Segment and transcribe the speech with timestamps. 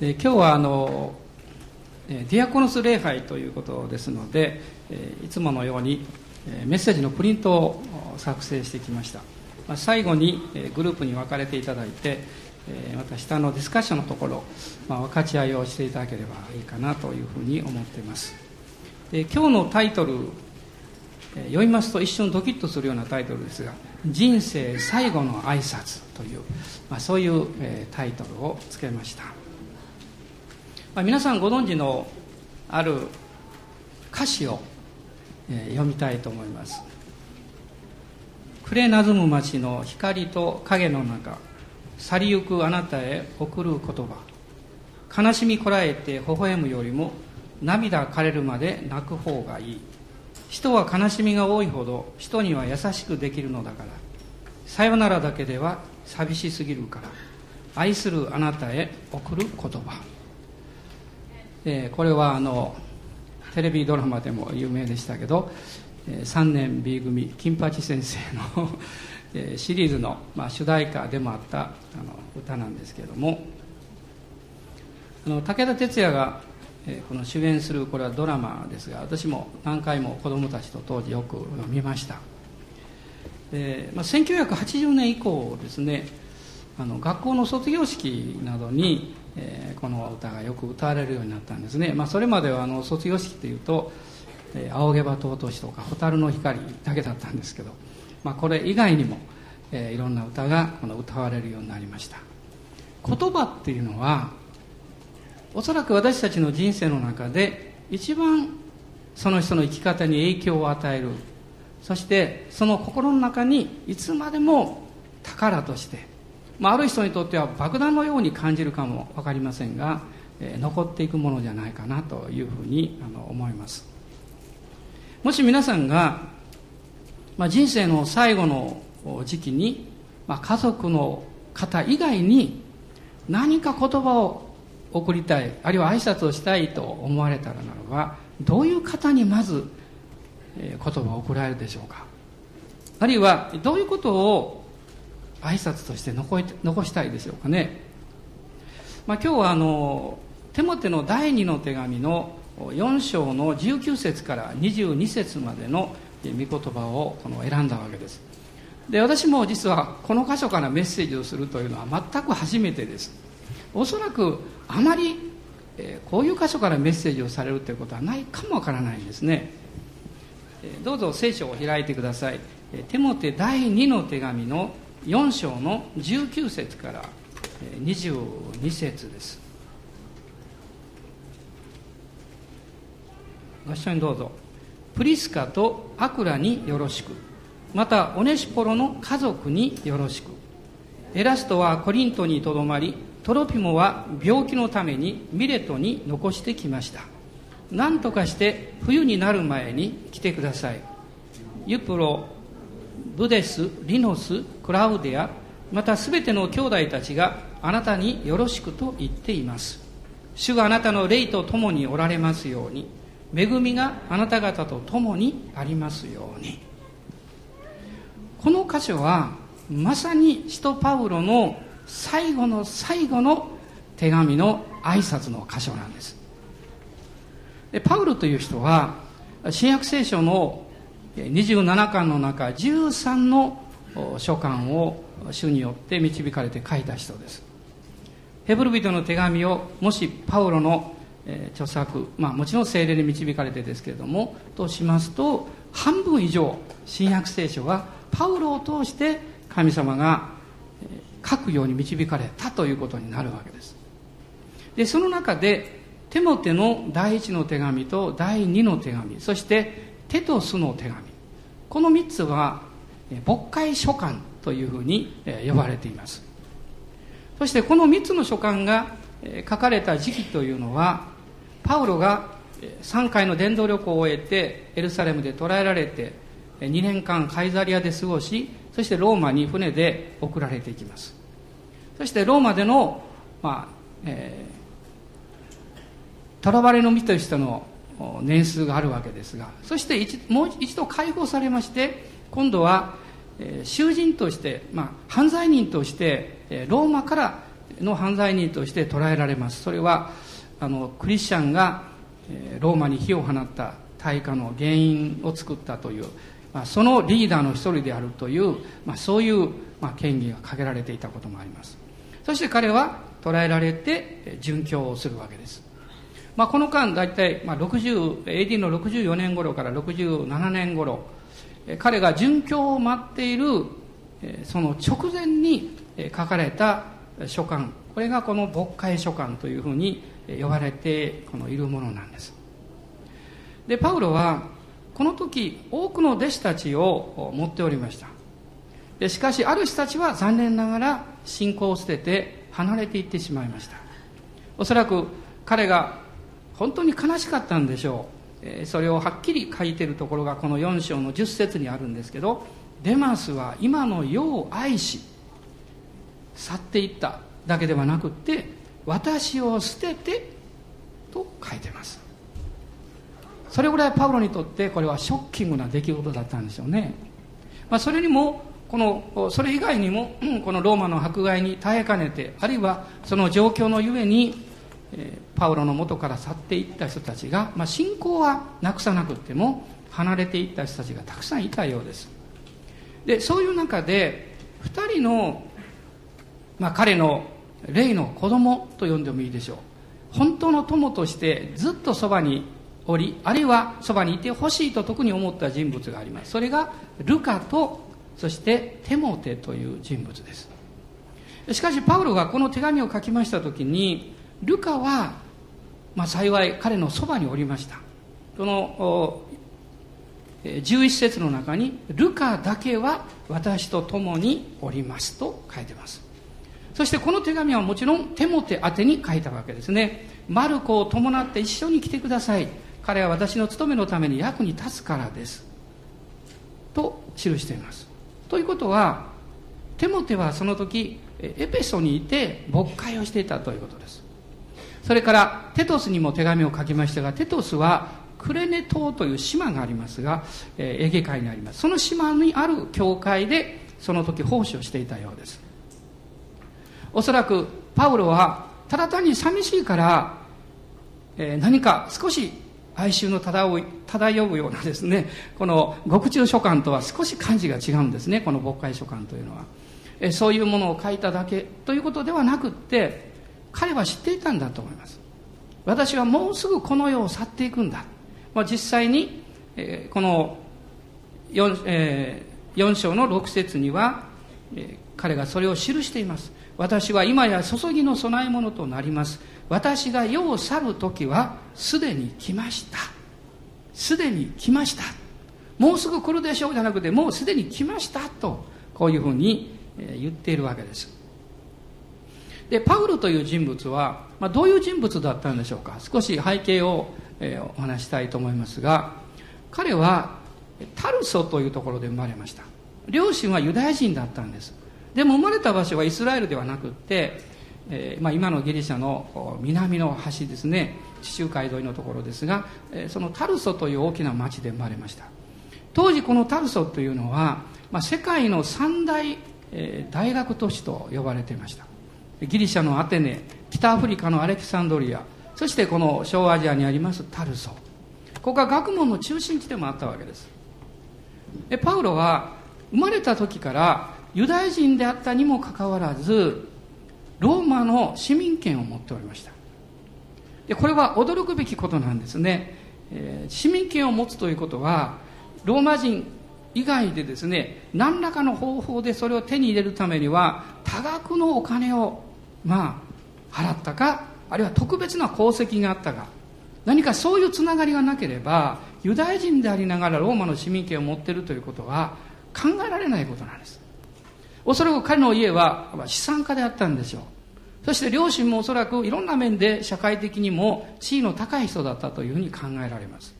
[0.00, 1.12] で今日はあの
[2.08, 4.60] ディアコノス礼拝ということですので
[5.24, 6.06] いつものように
[6.66, 7.82] メッセージのプリントを
[8.16, 9.20] 作成してきました。
[9.76, 10.40] 最後に
[10.74, 12.20] グループに分かれていただいて
[12.94, 14.44] また下のディスカッションのところ、
[14.88, 18.34] まあ、分かち合いをしていただければいいかなというふうに思っています。
[19.10, 20.16] で今日のタイトル
[21.34, 23.72] 読みますと一瞬ドキッとするようなタイトルですが
[24.06, 26.40] 「人生最後の挨拶という、
[26.88, 27.46] まあ、そういう、
[27.90, 29.24] タイトルをつけました、
[30.98, 32.08] ま、皆さんご存知の
[32.68, 33.06] ある
[34.12, 34.58] 歌詞を、
[35.48, 36.82] え読みたいと思います。
[38.64, 41.38] 暮れなずむ街の光と影の中
[41.98, 45.22] 去りゆくあなたへ送る言葉。
[45.22, 47.12] 悲しみこらえて微笑むよりも
[47.62, 49.80] 涙枯れるまで泣く方がいい。
[50.48, 53.90] 人は悲しみが多いほど人には優しくできるのだから。
[54.66, 57.08] さよならだけでは寂しすぎるから。
[57.76, 60.02] 愛するあなたへ送る言葉、
[61.70, 62.74] えー、これはあの
[63.54, 65.50] テレビドラマでも有名でしたけど
[66.08, 68.18] え3年 B 組金八先生
[68.56, 68.70] の
[69.34, 71.74] えシリーズの、まあ、主題歌でもあったあの
[72.34, 73.40] 歌なんですけれども
[75.26, 76.40] あの武田鉄矢が
[76.86, 82.18] えこの主演するこれはドラマですが私も何回も子供たちと当時よく見ました。
[83.52, 86.06] で、まあ、1980年以降ですね
[86.78, 93.90] あの学校の卒業式などに、えー、この歌がよく歌われるようになったんですね、まあ、それまではあの卒業式というと
[94.54, 97.72] 「えー、青毛羽尊し」とか「蛍の光」だけだったんですけど、
[98.22, 99.18] まあ、これ以外にも、
[99.72, 102.18] えー、いろんな歌がこの歌われるようになりました。
[103.04, 104.30] 言葉っていうのは
[105.54, 108.50] おそらく私たちの人生の中で一番
[109.14, 111.10] その人の生き方に影響を与える。
[111.82, 114.82] そしてその心の中にいつまでも
[115.22, 116.07] 宝として、
[116.58, 120.00] まあ、ある人にとっては爆弾のように感じるかも分かりませんが、
[120.40, 123.86] えー、残っていくものじゃないかなというふうにあの思います。
[125.22, 126.20] もし皆さんが、
[127.36, 128.82] まあ、人生の最後の
[129.24, 129.88] 時期に、
[130.26, 131.22] まあ、家族の
[131.54, 132.62] 方以外に
[133.28, 134.48] 何か言葉を
[134.92, 139.68] 送りたいあるいは挨拶をしたいと思われたらならばどういう方にまず
[140.56, 142.04] 言葉を送られるでしょうか？
[143.00, 144.57] あるいはどういうことを
[145.42, 147.80] 挨拶として残残したいでしょうかね、
[149.06, 150.18] まあ、今日はあの
[150.52, 155.94] テモテの第2の手紙の4章の19節から22節までの
[156.24, 158.20] 御言葉をこの選んだわけです。
[158.90, 163.12] で私も実はこの箇所からメッセージをするというのは全く初めてです。
[163.74, 165.16] おそらくあまり、
[165.76, 169.50] え、こういう箇所からメッセージをされるということはないかもわからないんですね、
[170.62, 172.40] え、どうぞ聖書を開いてください、
[172.72, 174.70] え、テモテ第2の手紙の
[175.06, 177.04] 4章の19節から、
[177.82, 179.38] 22節です。
[183.66, 184.30] ご一緒にどうぞ。
[184.94, 187.12] プリスカとアクラによろしく。
[187.74, 190.30] またオネシポロの家族によろしく。
[191.14, 197.02] エラストはコリントにとどまりトロピモは病気のためにミレトに残してきました。
[197.70, 200.80] 何とかして冬になる前に来てください。
[201.66, 202.26] ユプロ
[203.16, 205.30] ブデスリノスクラウディア
[205.72, 209.86] またすべての兄弟たちがあなたによろしくと言っています。
[210.34, 212.88] 主があなたの霊と共におられますように
[213.34, 216.60] 恵みがあなた方と共にありますように。
[218.40, 219.32] この箇所は
[219.68, 223.48] まさに使徒パウロの最後の最後の
[223.96, 226.16] 手紙の挨拶の箇所なんです。
[227.72, 228.94] でパウロという人は
[229.50, 230.67] 新約聖書の
[231.24, 233.62] 27巻の中13の
[234.18, 237.42] 書簡を主によって導かれて書いた人です。
[238.46, 240.94] ヘブル人の手紙をもしパウロの
[241.52, 249.20] 著作、まあ、もちろん精霊に導かれてですけれどもとしますと半分以上新約聖書はパウロを通して
[249.50, 250.30] 神様が
[251.24, 253.76] 書くように導かれたということになるわけです。
[254.76, 261.07] でその中でテモテの第一の手紙と第二の手紙そしてテトスの手紙
[261.68, 262.62] この3つは
[263.26, 266.22] 牧会書簡というふうに呼ばれています。
[267.38, 268.96] そしてこの3つの書簡が
[269.48, 271.06] 書かれた時期というのは
[271.62, 272.38] パウロが
[272.82, 276.12] 3回の伝道旅行を終えてエルサレムで捕らえられて
[276.60, 281.14] 2年間カイザリアで過ごしそしてローマに船で送られていきます。
[281.96, 283.02] そしてローマでの、
[283.42, 287.66] まあえー、囚われの身としての
[288.22, 292.94] 年数があるわけですがそして一もう一度解放されまして今度は、
[293.38, 297.42] えー、囚人として、まあ、犯罪人として、えー、ローマから
[297.80, 299.62] の犯罪人として捉えられます。
[299.62, 300.10] それは
[300.60, 301.82] あのクリスチャンが
[302.60, 306.06] ローマに火を放った大火の原因を作ったという、
[306.52, 311.78] まあ、そのリーダーの一人であるという、まあ、そういう、まあ、権利がかけられていたこともあります。
[312.24, 315.62] そして彼は捕らえられて殉教をするわけです、
[316.38, 321.00] まあ、この間大体、まあ、AD の64年頃から67年頃
[321.80, 323.64] 彼が殉教を待っている
[324.44, 325.76] その直前に
[326.16, 326.84] 書かれた
[327.26, 327.70] 書簡。
[327.92, 330.04] これがこの牧会書簡というふうに
[330.40, 332.32] 呼ばれてこのいるものなんです。
[333.66, 334.44] でパウロは
[334.94, 338.06] この時多くの弟子たちを持っておりました。
[339.00, 343.76] でしかしある人たちは残念ながら信仰を捨てて離れていってしまいました。
[344.56, 345.08] おそらく
[345.44, 346.06] 彼が
[346.58, 348.06] 本当に悲しかったんでしょ
[348.42, 348.66] う。
[348.66, 352.46] それをはっきり書いてるところがこの4章の10節にあるんですけど
[352.84, 355.00] デマスは今の世を愛し
[356.36, 358.46] 去っていっただけではなくって
[358.86, 360.30] 私を捨てて
[361.12, 362.00] と書いてます。
[363.50, 366.92] それぐらいパウロにとってこれはショッキングな出来事だったんですよね、
[367.70, 374.47] まあ、それにもこのそれ以外にもこのローマの迫害に耐えかねてあるいはその状況のゆえに
[375.34, 382.08] パウロの元から去っていった人たちが、まあ、信仰はなくさなくても離れていった人たちがたくさんいたようです。
[383.06, 385.42] でそういう中で2人の、
[386.58, 387.24] まあ、彼の
[387.66, 389.56] 霊の子供と呼んでもいいでしょう。
[390.10, 392.44] 本当の友としてずっとそばに
[392.86, 396.30] おりあるいはそばにいてほしいと特に思った人物があります。
[396.30, 396.72] それが
[397.04, 397.80] ルカと
[398.16, 400.48] そしてテモテという人物です。
[401.52, 405.14] しかしパウロがこの手紙を書きました時にルカは、
[405.94, 407.78] まあ、幸い彼のそばにおりました。
[408.36, 409.22] この
[410.44, 416.00] 11節の中に「ルカだけは私と共におります」と書いてます。
[416.74, 420.08] そしてこの手紙はもちろんテモテ宛てに書いたわけですね。
[420.28, 422.46] マルコを伴って一緒に来てください。
[422.84, 425.44] 彼は私の務めのために役に立つからです。
[426.72, 427.88] と記しています。
[428.28, 429.06] ということは
[429.76, 434.04] テモテはその時エペソにいて牧会をしていたということです。
[434.88, 440.24] それからテトスにも手紙を書きましたがテトスはクレネ島という島がありますが、
[440.56, 441.58] えー、エーゲ海にあります。
[441.58, 445.42] その島にある教会でその時奉仕をしていたようです。
[446.94, 450.14] おそらくパウロはただ単に寂しいから、
[451.18, 452.32] えー、何か少し
[452.74, 455.06] 哀愁の漂う漂うようなですね
[455.36, 459.44] この獄中書簡とは少し感じが違うんですねこの牧会書簡というのは、
[460.00, 463.17] えそういうものを書いただけということではなくって
[463.52, 465.00] 彼は知っていたんだと思います。
[465.64, 467.84] 私はもうすぐこの世を去っていくんだ、
[468.34, 469.22] まあ、実際に、
[469.56, 470.38] えー、この
[471.30, 474.04] 4,、えー、4章の6節には、
[474.56, 476.32] えー、彼がそれを記しています。
[476.56, 479.20] 私は今や注ぎの供え物となります。
[479.48, 482.78] 私が世を去る時はすでに来ました。
[483.74, 484.82] すでに来ました。
[485.58, 488.44] もうすぐ来るでしょうじゃなくてもうすでに来ましたと
[488.74, 490.97] こういうふうに言っているわけです。
[492.50, 495.76] でパウロという人物は、まあ、どういう人物だったんでしょうか？
[495.78, 496.88] 少し背景を、
[497.20, 498.94] えー、お話したいと思いますが
[499.50, 500.18] 彼は
[500.74, 502.42] タルソというところで生まれました。
[502.88, 504.54] 両親はユダヤ人だったんです。
[504.94, 507.20] でも生まれた場所はイスラエルではなくって、
[507.70, 510.74] えーまあ、今のギリシャの南の端ですね。
[511.02, 515.04] 地中海沿いのところですが、えー、そのタルソという大きな町で生まれました。
[515.74, 519.18] 当時このタルソというのは、まあ、世界の三大、
[519.52, 521.67] えー、大学都市と呼ばれていました。
[522.20, 523.20] ギリシャのアテネ
[523.50, 525.02] 北アフリカのアレキサンドリア
[525.36, 527.50] そしてこの小アジアにありますタルソ。
[528.20, 530.28] ここが学問の中心地でもあったわけです。
[531.48, 532.32] でパウロは
[532.70, 536.48] 生まれた時からユダヤ人であったにもかかわらず
[537.20, 539.30] ローマの市民権を持っておりました。
[540.48, 542.54] でこれは驚くべきことなんですね、
[542.90, 544.96] えー、市民権を持つということは
[545.44, 546.04] ローマ人
[546.54, 552.07] 以外でですね何らかの方法でそれを手に入れるためには多額のお金を
[552.44, 552.82] ま
[553.32, 556.06] あ払ったかあるいは特別な功績があったか。
[556.64, 561.96] 何かそういうつながりがなければユダヤ人でありながらローマの市民権を持っているということは
[562.34, 563.58] 考えられないことなんです。
[564.44, 567.02] おそらく彼の家は資産家であったんでしょう。
[567.64, 573.14] そして両親もおそらくいろんな面で社会的にも地位の高い人だったというふうに考えられます。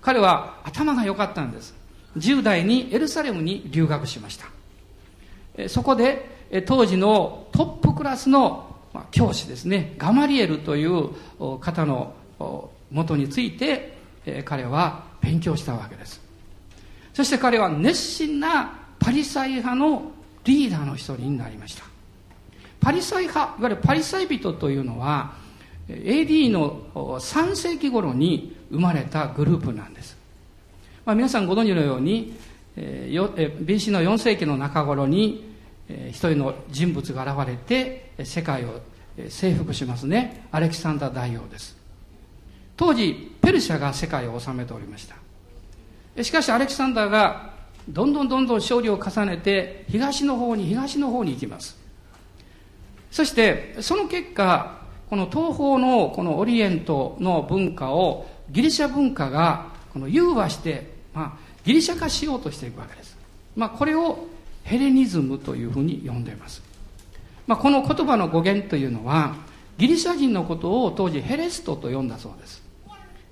[0.00, 1.74] 彼は頭が良かったんです。
[2.18, 5.68] 10代にエルサレムに留学しました。
[5.68, 8.76] そこで当時のトップクラスの
[9.10, 9.94] 教師ですね。
[9.98, 11.10] ガマリエルという
[11.60, 12.14] 方の
[12.90, 13.96] もとについて
[14.44, 16.20] 彼は勉強したわけです。
[17.12, 20.12] そして彼は熱心なパリサイ派の
[20.44, 21.84] リーダーの一人になりました。
[22.80, 25.32] パリサイ派いわゆるパリサイ人というのは
[25.88, 30.16] AD の3世紀頃に生まれたグループなんです、
[31.04, 32.34] まあ、皆さんご存知のように
[32.76, 35.53] BC の4世紀の中頃に
[35.88, 38.80] 一人の人物が現れて世界を
[39.28, 40.46] 征服しますね。
[40.50, 41.76] アレキサンダー大王です。
[42.76, 46.22] 当時ペルシャが世界を治めておりました。
[46.22, 47.54] しかしアレキサンダーが
[47.88, 51.76] どんどんどんどん勝利を重ねて東の方に東の方に行きます。
[53.10, 63.16] そしてその結果この東方のこのオリエントの文化をギリシャ文化がこの融和して、まあ、ギリシャ化しようとしていくわけです、
[63.54, 64.26] まあ、これを
[64.64, 66.62] ヘレニズムというふうに呼んでいます、
[67.46, 69.36] まあ、この言葉の語源というのは
[69.78, 72.62] ギリシャ人のことを当時ヘレストと呼んだそうです。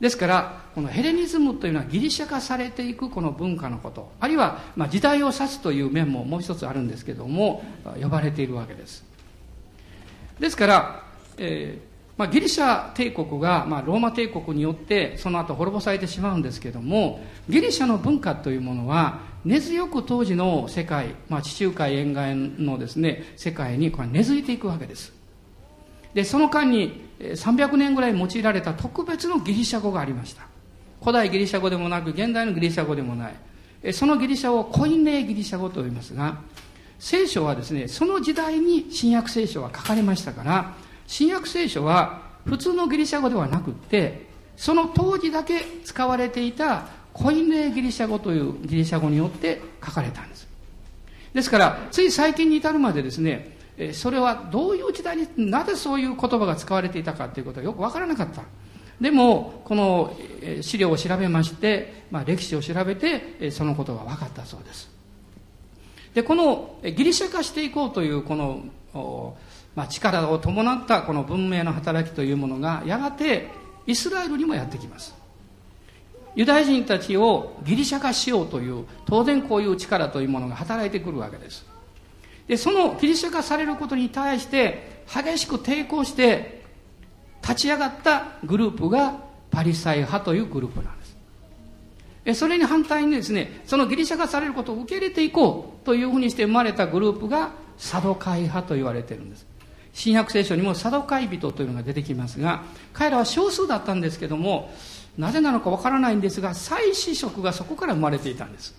[0.01, 4.11] ですからこのヘレニズムというのはギリシャ化されていくこの文化のこと。
[4.19, 7.63] あるいはまあ時代を指すという面ももう一つあるんですけども
[8.01, 9.05] 呼ばれているわけです。
[10.41, 11.05] ですから、
[11.39, 25.13] えーまあ、ギリシャ帝国が、まあ、ローマ帝国によってその後滅ぼされてしまうんですけどもギリシャの文化というものは根強く当時の世界、まあ、地中海沿岸のですね世界にこれ根付いていくわけです。
[26.15, 30.47] でその間に300年ぐらい用いられた特別のギリシャ語がありました。
[31.01, 33.35] 古代ギリシャ語でもなく現代のギリシャ語でもない。
[33.93, 36.41] そのギリシャ語をコインレイギリシャ語と言いますが
[37.01, 40.75] 聖書はですねその時代に新約聖書は書かれましたから
[41.09, 50.49] 新約聖書は普通のギリシャ語ではなくってその当時だけ使われていたコインレイギリシャ語というギリシャ語によって書かれたんです。
[51.35, 53.57] ですからつい最近に至るまでですね
[53.93, 58.43] それはどういう時代になぜそういう言葉が使われていたかということはよく分からなかった。
[59.01, 60.17] でもこの
[60.61, 64.91] 資料を調べまして、まあ、歴史を調べてそのことが分かったそうです。
[66.15, 69.37] でこのギリシャ化していこうというこの、
[69.75, 73.49] まあ、力を伴ったこの文明の働きというものがやがて
[73.87, 75.22] イスラエルにもやってきます。
[76.35, 81.67] ユダヤ人たちをギリシャ化しようという当然こういう力というものが働いてくるわけです。
[82.49, 86.63] でそのギリシャ化されることに対して激しく抵抗して
[87.43, 89.15] 立ち上がったグループが
[89.51, 90.99] パリサイ派というグループなん
[92.25, 92.41] です。
[92.41, 99.47] それに反対にですねそのギリシャ化されることを受け入れていこうというふうにして生まれたグループがサドカイ派と言われてるんです。
[99.93, 102.63] 新約聖書にもサドカイ人というのが出てきますが
[102.95, 104.73] 彼らは少数だったんですけども
[105.19, 108.75] なぜなのかわからないんですが祭司職がそこから生まれていたんです。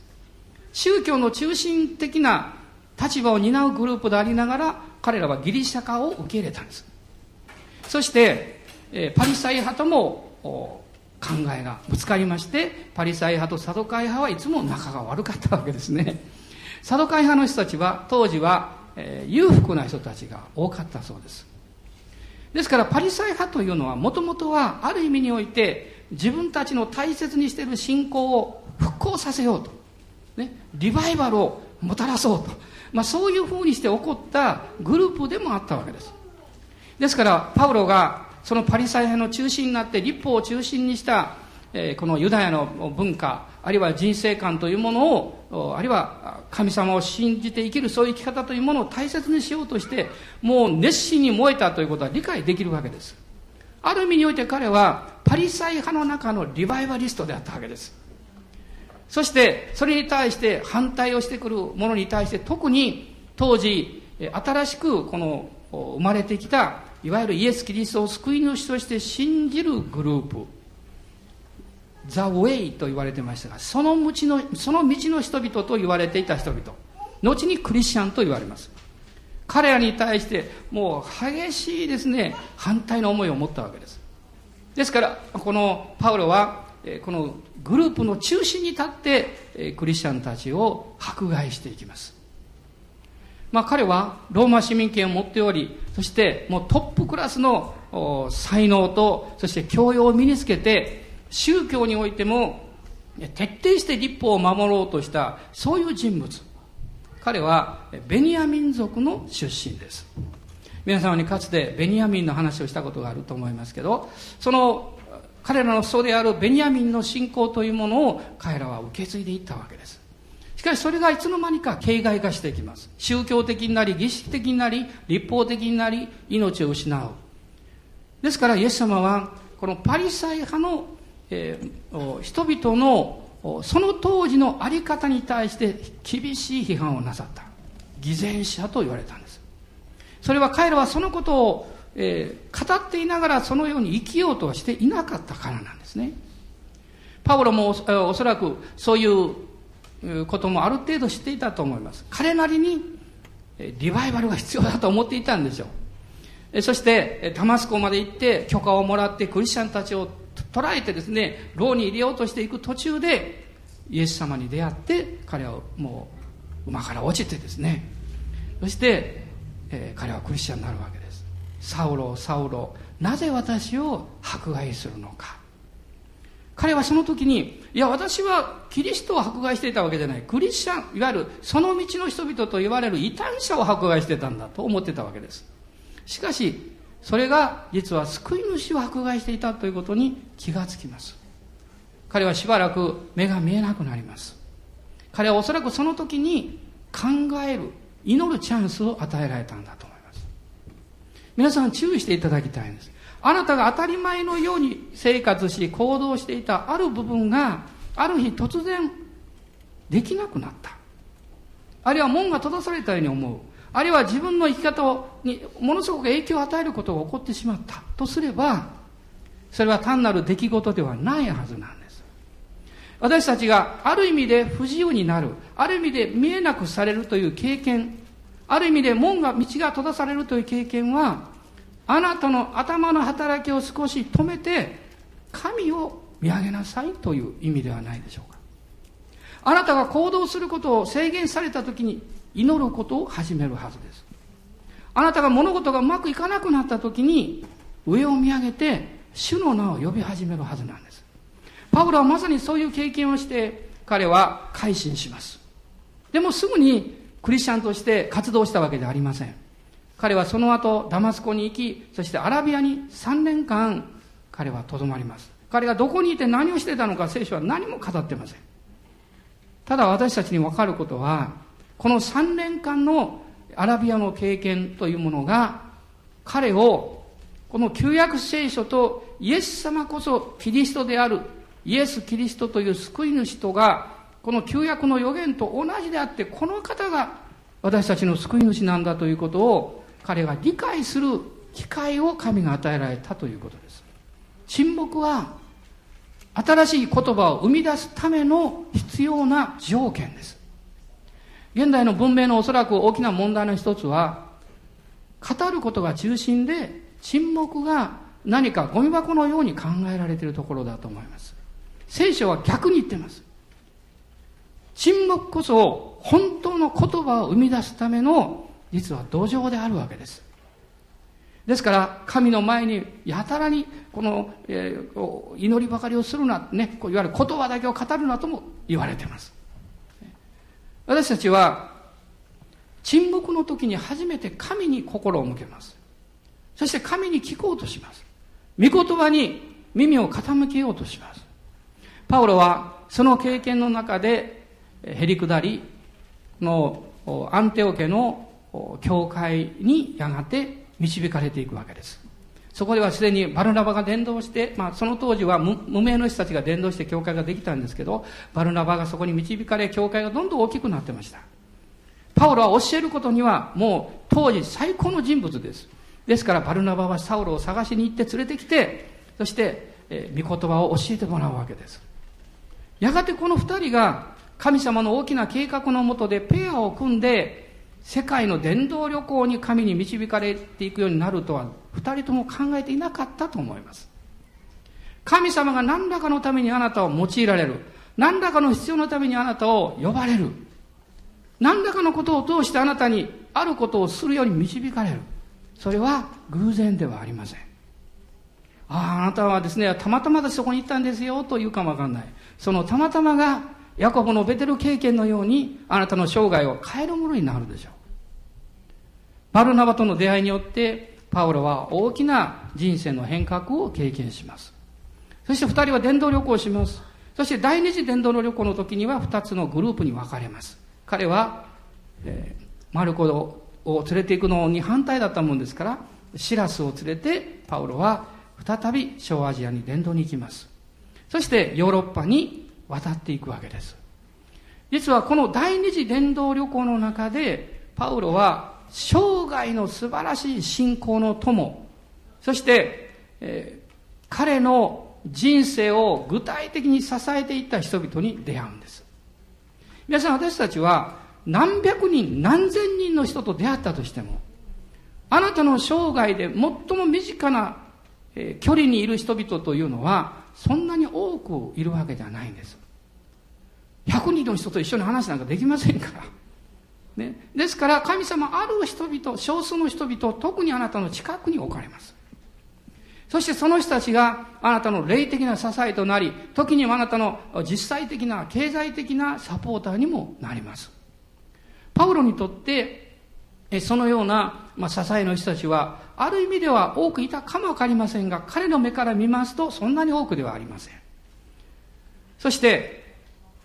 [0.71, 2.55] 宗教の中心的な
[2.99, 6.85] 立場を担うグループでありながら彼らはギリシャ化を受け入れたんです。
[7.87, 8.61] そして、
[8.91, 10.83] えパリサイ派とも考
[11.55, 16.23] えがぶつかりましてパリサイ派とサドカイ派はいつも仲が悪かったわけですね。
[16.81, 21.45] サドカイ派の人たちは当時は、え裕福な人たちが多かったそうです。
[22.53, 29.71] ですからパリサイ派というのはもともとはある意味において自分たちの大切にしている信仰を復興させようと、
[30.37, 32.51] ね、リバイバルをもたらそうと。
[32.91, 36.13] まあ、そういうふうにして起こったグループでもあったわけです。
[36.99, 41.35] ですからパウロがそのパリサイ派の中心になって立法を中心にした、
[41.73, 42.65] え、このユダヤの
[42.95, 50.07] 文化あるいは人生観というものをあるいは神様を信じて生きるそういう生き方というものを大切にしようとして
[50.41, 53.22] もう熱心に燃えたということは理解できるわけです。
[53.83, 57.93] ある意味において彼はパリサイ派の中のリバイバリストであったわけです。
[59.09, 70.45] そしてそれに対して反対をしてくるものに対して特に当時新しくこの生まれてきたいわゆるイエス・キリストを救い主として信じるグループ
[72.07, 76.73] ザ・ウェイと言われてましたがその道のその道の人々と言われていた人々
[77.21, 78.71] 後にクリスチャンと言われます。
[79.47, 83.99] 彼らに対してもう激しいですね反対の思いを持ったわけです。
[84.75, 86.63] ですからこのパウロは
[87.03, 92.15] このグループの中心に立ってクリスチャンたちを迫害していきます。
[93.51, 97.75] まあ彼はローマ市民権を持っておりそしてもうトップクラスの
[98.31, 102.67] 才能とそして教養を身につけて宗教においても
[103.35, 106.52] 徹底して立法を守ろうとしたそういう人物。
[107.23, 110.05] 彼はベニヤ民族の出身です。
[110.85, 114.09] 皆様にかつてベニヤ民の話をしたことがあると思いますけど
[114.41, 114.97] その
[115.41, 120.01] 彼らの祖であるベニヤミンの信仰というものを彼らは受け継いでいったわけです。
[120.57, 122.89] しかしそれがいつの間にか形骸化していきます。
[122.97, 127.09] 宗教的になり儀式的になり立法的になり命を失う。
[128.21, 130.87] ですからイエス様はこのパリサイ派の、
[131.29, 133.22] えー、人々の
[133.63, 137.43] その当時の在り方に対して厳しい批判をなさった
[137.99, 139.41] 偽善者と言われたんです
[140.21, 146.13] それは彼らはそのことを、えー、語っていながらそのように生きようとはしていなかったからなんですね。
[147.25, 152.05] パウロもおそらくそういうこともある程度知っていたと思います。
[152.09, 152.81] 彼なりに
[153.77, 155.67] リバイバルが必要だと思っていたんですよ。
[156.61, 160.07] そして、タマスコまで行って許可をもらってクリスチャンたちを
[160.53, 163.43] 捉えてですね、牢に入れようとしていく途中で、
[163.89, 166.07] イエス様に出会って、彼はも
[166.65, 167.83] う馬から落ちてですね、
[168.61, 169.23] そして、
[169.71, 171.25] えー、彼はクリスチャンになるわけです。
[171.59, 175.37] サウロ、サウロ、なぜ私を迫害するのか。
[176.55, 180.21] 彼はその時に、いや、私はキリストを迫害していたわけじゃない。
[180.21, 185.45] クリスチャン、いわゆるその道の人々と言われる異端者を迫害してたんだと思ってたわけです。
[186.05, 186.72] しかし、
[187.03, 191.17] それが実は救い主を迫害していたということに気がつきます。
[192.07, 194.39] 彼はしばらく目が見えなくなります。
[195.11, 196.59] 彼はおそらくその時に
[196.91, 197.07] 考
[197.41, 197.71] える、
[198.05, 200.25] 祈るチャンスを与えられたんだと思います。
[201.35, 202.91] 皆さん注意していただきたいんです。
[203.21, 207.63] あなたが当たり前のように生活し行動していたある部分が
[207.95, 208.91] ある日突然
[209.89, 210.77] できなくなった。
[211.83, 213.39] あるいは門が閉ざされたように思う。
[213.73, 218.67] あるいは自分の生き方にものすごく影響を与えることが起こってしまったとすれば、
[219.51, 222.03] それは単なる出来事ではないはずなんです。
[222.99, 227.97] 私たちがある意味で不自由になる、ある意味で見えなくされるという経験、
[228.47, 231.29] ある意味で門が、道が閉ざされるという経験は、
[231.87, 234.79] あなたの頭の働きを少し止めて、
[235.31, 238.37] 神を見上げなさいという意味ではないでしょうか。
[239.43, 242.01] あなたが行動することを制限されたときに
[242.35, 244.03] 祈ることを始めるはずです。
[244.93, 247.45] あなたが物事がうまくいかなくなったときに
[247.87, 251.03] 上を見上げて主の名を呼び始めるはずなんです。
[251.71, 255.39] パウロはまさにそういう経験をして彼は改心します。
[256.11, 259.35] でもすぐにクリスチャンとして活動したわけではありません。
[259.97, 263.89] 彼はその後ダマスコに行き、そしてアラビアに3年間
[264.31, 265.31] 彼はとどまります。
[265.49, 268.39] 彼がどこにいて何をしてたのか聖書は何も語ってません。
[269.65, 271.31] ただ私たちにわかることは、
[271.83, 273.19] この3年間の
[273.57, 275.63] アラビアの経験というものが、
[276.23, 277.03] 彼を、
[277.49, 281.19] この旧約聖書とイエス様こそキリストである、
[281.65, 287.17] イエス・キリストという救い主とが、この旧約の予言と同じであって、この方が
[287.61, 291.19] 私たちの救い主なんだということを、彼が理解する
[291.53, 293.83] 機会を神が与えられたということです。
[294.47, 295.33] 沈黙は、
[296.33, 300.42] 新しい言葉を生み出すための必要な条件です。
[301.55, 304.27] 現代の文明のおそらく大きな問題の一つは、
[305.21, 311.35] 語ることが中心で、沈黙が何かゴミ箱のように考えられているところだと思います。
[311.87, 313.23] 聖書は逆に言ってます。
[314.75, 320.23] 沈黙こそ本当の言葉を生み出すための実は土壌であるわけです。
[321.45, 329.33] ですから、神の前にやたらにこの、えー、祈りばかりをするな、ね、いわゆる言葉だけを語るなとも言われています。
[330.85, 331.71] 私たちは
[332.83, 335.77] 沈黙の時に初めて神に心を向けます。
[336.55, 338.05] そして神に聞こうとします。
[338.59, 341.23] 御言葉に耳を傾けようとします。
[342.07, 344.43] パウロはその経験の中で
[344.83, 345.61] へり下り、
[346.43, 346.83] の
[347.31, 348.29] アンテオ家の
[348.81, 352.02] 教会にやがて導かれていくわけです。
[352.53, 361.19] そこではすでにバルナバが伝道して、まあ、その当時は無名の人たちが伝道して教会ができたんですけど、バルナバがそこに導かれ、教会がどんどん大きくなってました。
[362.13, 365.67] パウロは教えることにはもう当時最高の人物です。
[366.05, 368.87] ですからバルナバはサウロを探しに行って連れてきて、
[369.17, 371.81] そして、えー、御言葉を教えてもらうわけです。
[372.79, 377.52] やがてこの二人が神様の大きな計画のもとでペアを組んで、
[377.83, 383.89] 世界の伝道旅行に神に導かれていくようになるとは二人とも考えていなかったと思います。
[385.03, 387.59] 神様が何らかのためにあなたを用いられる。
[387.97, 390.31] 何らかの必要のためにあなたを呼ばれる。
[391.39, 395.01] 何らかのことを通してあなたにあることをするように導かれる。
[395.59, 397.39] それは偶然ではありません。
[398.69, 402.05] ああ、あなたはですね、たまたまでそこに行ったんですよというかもわかんない。
[402.37, 403.41] そのたまたまが
[403.77, 407.73] ヤコブのベテル経験のようにあなたの生涯を変えるものになるでしょう。
[409.31, 414.53] バルナバとの出会いによってパウロは大きな人生の変革を経験します。
[415.25, 416.81] そして二人は伝道旅行をします。
[417.15, 420.59] そして第二次伝道の旅行の時には二つのグループに分かれます。
[420.85, 421.45] 彼は、
[422.05, 423.03] えー、マルコ
[423.65, 425.79] を連れて行くのに反対だったもんですから、
[426.15, 428.05] シラスを連れてパウロは
[428.45, 430.49] 再び小アジアに伝道に行きます。
[431.09, 432.42] そしてヨーロッパに
[432.79, 433.75] 渡っていくわけです。
[434.71, 441.67] 実はこの第二次伝道旅行の中で、パウロは生涯の素晴らしい信仰の友
[442.21, 442.89] そして、
[443.21, 443.73] えー、
[444.09, 448.83] 彼の人生を具体的に支えていった人々に出会うんです
[449.87, 454.19] 皆さん私たちは何百人何千人の人と出会ったとしても
[455.09, 457.57] あなたの生涯で最も身近な、
[458.15, 462.57] えー、距離にいる人々というのはそんなに多くいるわけではないんです
[463.87, 466.03] 100人の人と一緒に話なんかできませんから。
[466.95, 471.95] ね、ですから神様ある人々少数の人々特にあなたの近くに置かれます。
[473.09, 480.71] そしてその人たちがあなたの霊的な支えとなり時にはあなたの実際的な経済的なサポーターにもなります。
[481.73, 482.97] パウロにとって
[483.59, 490.73] そのような、まあ、支えの人たちはある意味では多くいたかもわかりませんが彼の目から見ますとそんなに多くではありません。
[492.19, 492.82] そして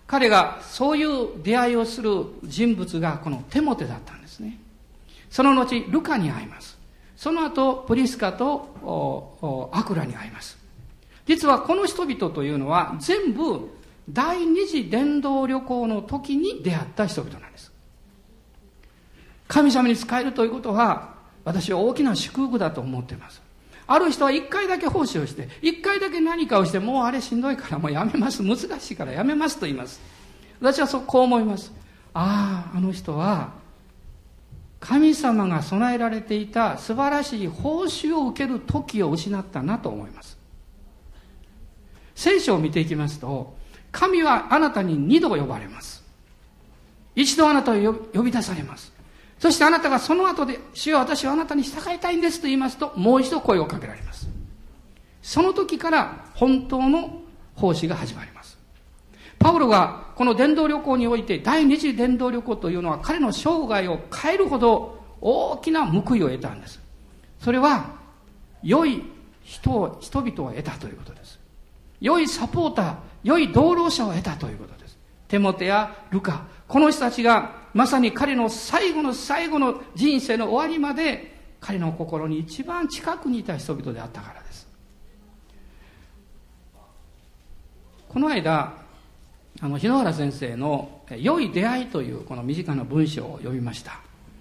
[0.09, 4.57] 彼がそういう出会いをする人物がこのテモテだったんですね。
[5.29, 6.79] その後、ルカに会います。
[7.15, 10.57] その後、プリスカとアクラに会います。
[11.27, 13.69] 実はこの人々というのは全部
[14.09, 17.71] 第二次伝道旅行の時に出会った人々なんです。
[19.47, 21.13] 神様に仕えるということは
[21.45, 23.43] 私は大きな祝福だと思っています。
[23.91, 28.43] ある人は一回だけ奉仕をして、一回だけ何かをして、もうあれしんどいからもうやめます。
[28.43, 29.99] 難しいからやめますと言います。
[30.61, 31.73] 私はそうこう思います。
[32.13, 33.53] ああ、あの人は、
[34.79, 40.37] 神様が備えられていた素晴らしい報酬を受ける時を失ったなと思います。
[42.13, 43.57] 聖書を見ていきますと、
[43.91, 46.03] 神はあなたに二度呼ばれます。
[47.15, 48.98] 一度あなたを呼び出されます。
[49.39, 54.27] そしてあなたがその後で、主よ私はあなたに従いたいんですと言いますと、もう一度声をかけられます。
[55.21, 57.21] その時から本当の
[57.55, 58.57] 奉仕が始まります。
[59.39, 66.81] パウロがこの伝道旅行において第二次伝道旅行というのは彼の生涯を変えるほど大きな報いを得たんです。
[67.39, 67.91] それは
[68.61, 69.03] 良い
[69.43, 71.39] 人を、人々を得たということです。
[72.01, 74.97] 良いサポーター、良い道路者を得たということです。
[75.27, 84.69] テモテやルカ、この人たちがまさに彼の最後の最後の人生の終わりまで彼の心に一番近くにいた人々であったからです。
[88.07, 88.73] この間
[89.61, 93.99] あの日野原先生の「良い出会い」というこの短な文章を読みました、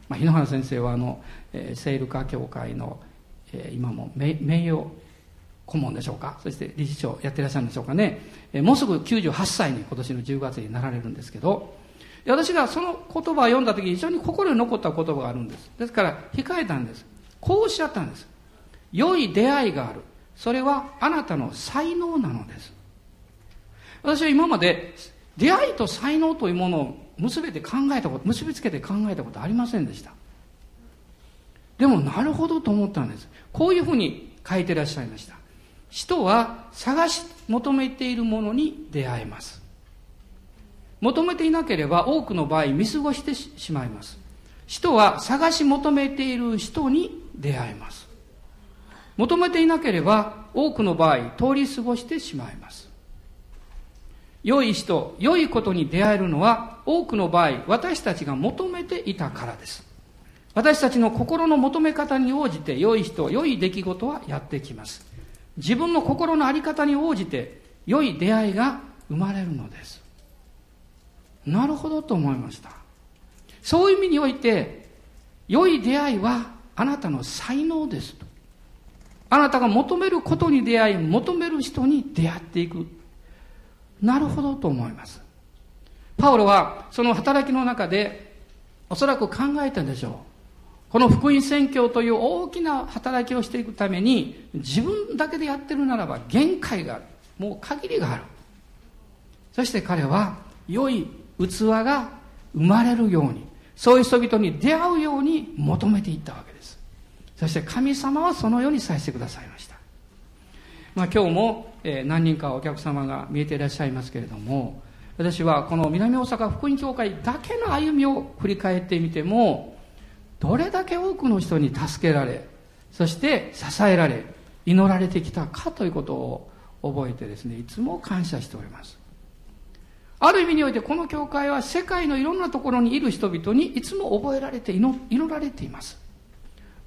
[0.09, 1.23] まあ、日野原先生はあの、
[1.55, 3.01] えー、聖ルカ教会の、
[3.53, 4.85] えー、今も名誉
[5.64, 6.38] 顧問でしょうか。
[6.43, 8.21] そして理事長やってらっしゃるんでしょうかね、
[8.53, 11.75] えー、もうすぐ98歳に今年の10月になられるんですけど
[12.33, 15.71] 私がその言葉を読んだ時に非常に心に残った言葉があるんです。
[15.79, 17.07] ですから控えたんです。
[17.41, 18.29] こうおっしゃったんです。
[18.93, 20.01] 良い出会いがある。
[20.37, 22.73] それはあなたの才能なのです。
[24.03, 24.95] 私は今まで
[25.37, 30.12] 出会いと才能というものを結べて考えたこと結びつけて考えたことありませんでした。
[31.79, 33.29] でもなるほどと思ったんです。
[33.53, 35.35] こういうふうに書いてらっしゃいました。
[35.88, 39.58] 人は探し求めているものに出会えます。
[41.01, 44.19] 求めていなければ多くの場合見過ごしてしまいます。
[44.67, 48.09] 人は探し求めている人に出会えます。
[49.17, 52.89] 求めていなければ多くの場合通り過ごしてしまいます。
[54.45, 59.85] 良い人良いことに出会えるのは多くの場合私たちが求めていたからです。
[60.55, 65.07] 私たちの心の求め方に応じて良い人良い出来事はやってきます。
[65.57, 69.98] 自分の心の在り方に応じて良い出会いが生まれるのです。
[71.51, 72.71] なるほどと思いました。
[73.63, 74.89] そういう意味において
[75.49, 78.27] 良い出会いはあなたの才能ですと。
[79.31, 82.87] あなたが求めることに出会い求める人に出会っていく。
[84.01, 85.21] なるほどと思います。
[86.17, 88.35] パウロはその働きの中で
[88.91, 90.93] おそらく考えたでしょう。
[90.93, 97.05] この福音宣教という大きな働きをしていくために自分だけでやってるならば限界がある。
[97.39, 98.23] もう限りがある。
[99.53, 101.07] そして彼は良い
[101.38, 102.11] 器が
[102.55, 103.46] 生まれるように
[103.77, 106.79] そういう人々に出会うように求めていったわけです。
[107.38, 109.77] そして神様はそのようにさせてくださいました、
[110.96, 114.83] まあ、今日も、えー、何人かお客様が見えていらっしゃいますけれども
[115.16, 119.77] 私はこの南大阪福音教会だけの歩みを振り返ってみても
[120.40, 122.44] どれだけ多くの人に助けられ
[122.90, 124.24] そして支えられ
[124.66, 126.51] 祈られてきたかということを
[126.83, 128.98] 覚えてですねいつも感謝しております。
[130.21, 135.99] ある意味においてこの教会は世界のいろんなところにいる人々にいつも覚えられて祈られています。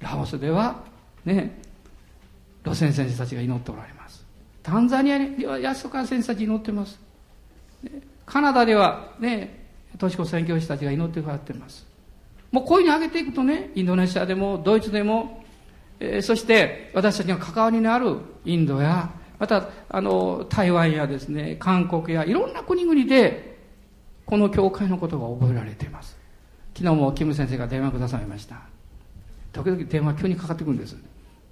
[0.00, 0.82] ラオスでは
[1.24, 1.60] ね
[2.64, 4.24] 路線先生たちが祈っておられます。
[4.62, 7.00] タンザニアには安岡先生たち祈ってます、
[8.26, 9.66] カナダではね
[9.98, 11.86] としこ宣教師たちが祈ってくださっています。
[12.50, 15.42] もうこういうふうに上げていくとね、インドネシアでもドイツでも、
[16.00, 19.10] えー、そして私たちが関わりのあるインドや、
[19.42, 23.58] また、あの、台湾やですね、韓国やいろんな国々で、
[24.24, 26.16] この教会のことが覚えられています。
[26.76, 28.60] 昨日もキム先生が電話くださいました。
[29.52, 30.96] 時々電話急にかかってくるんです。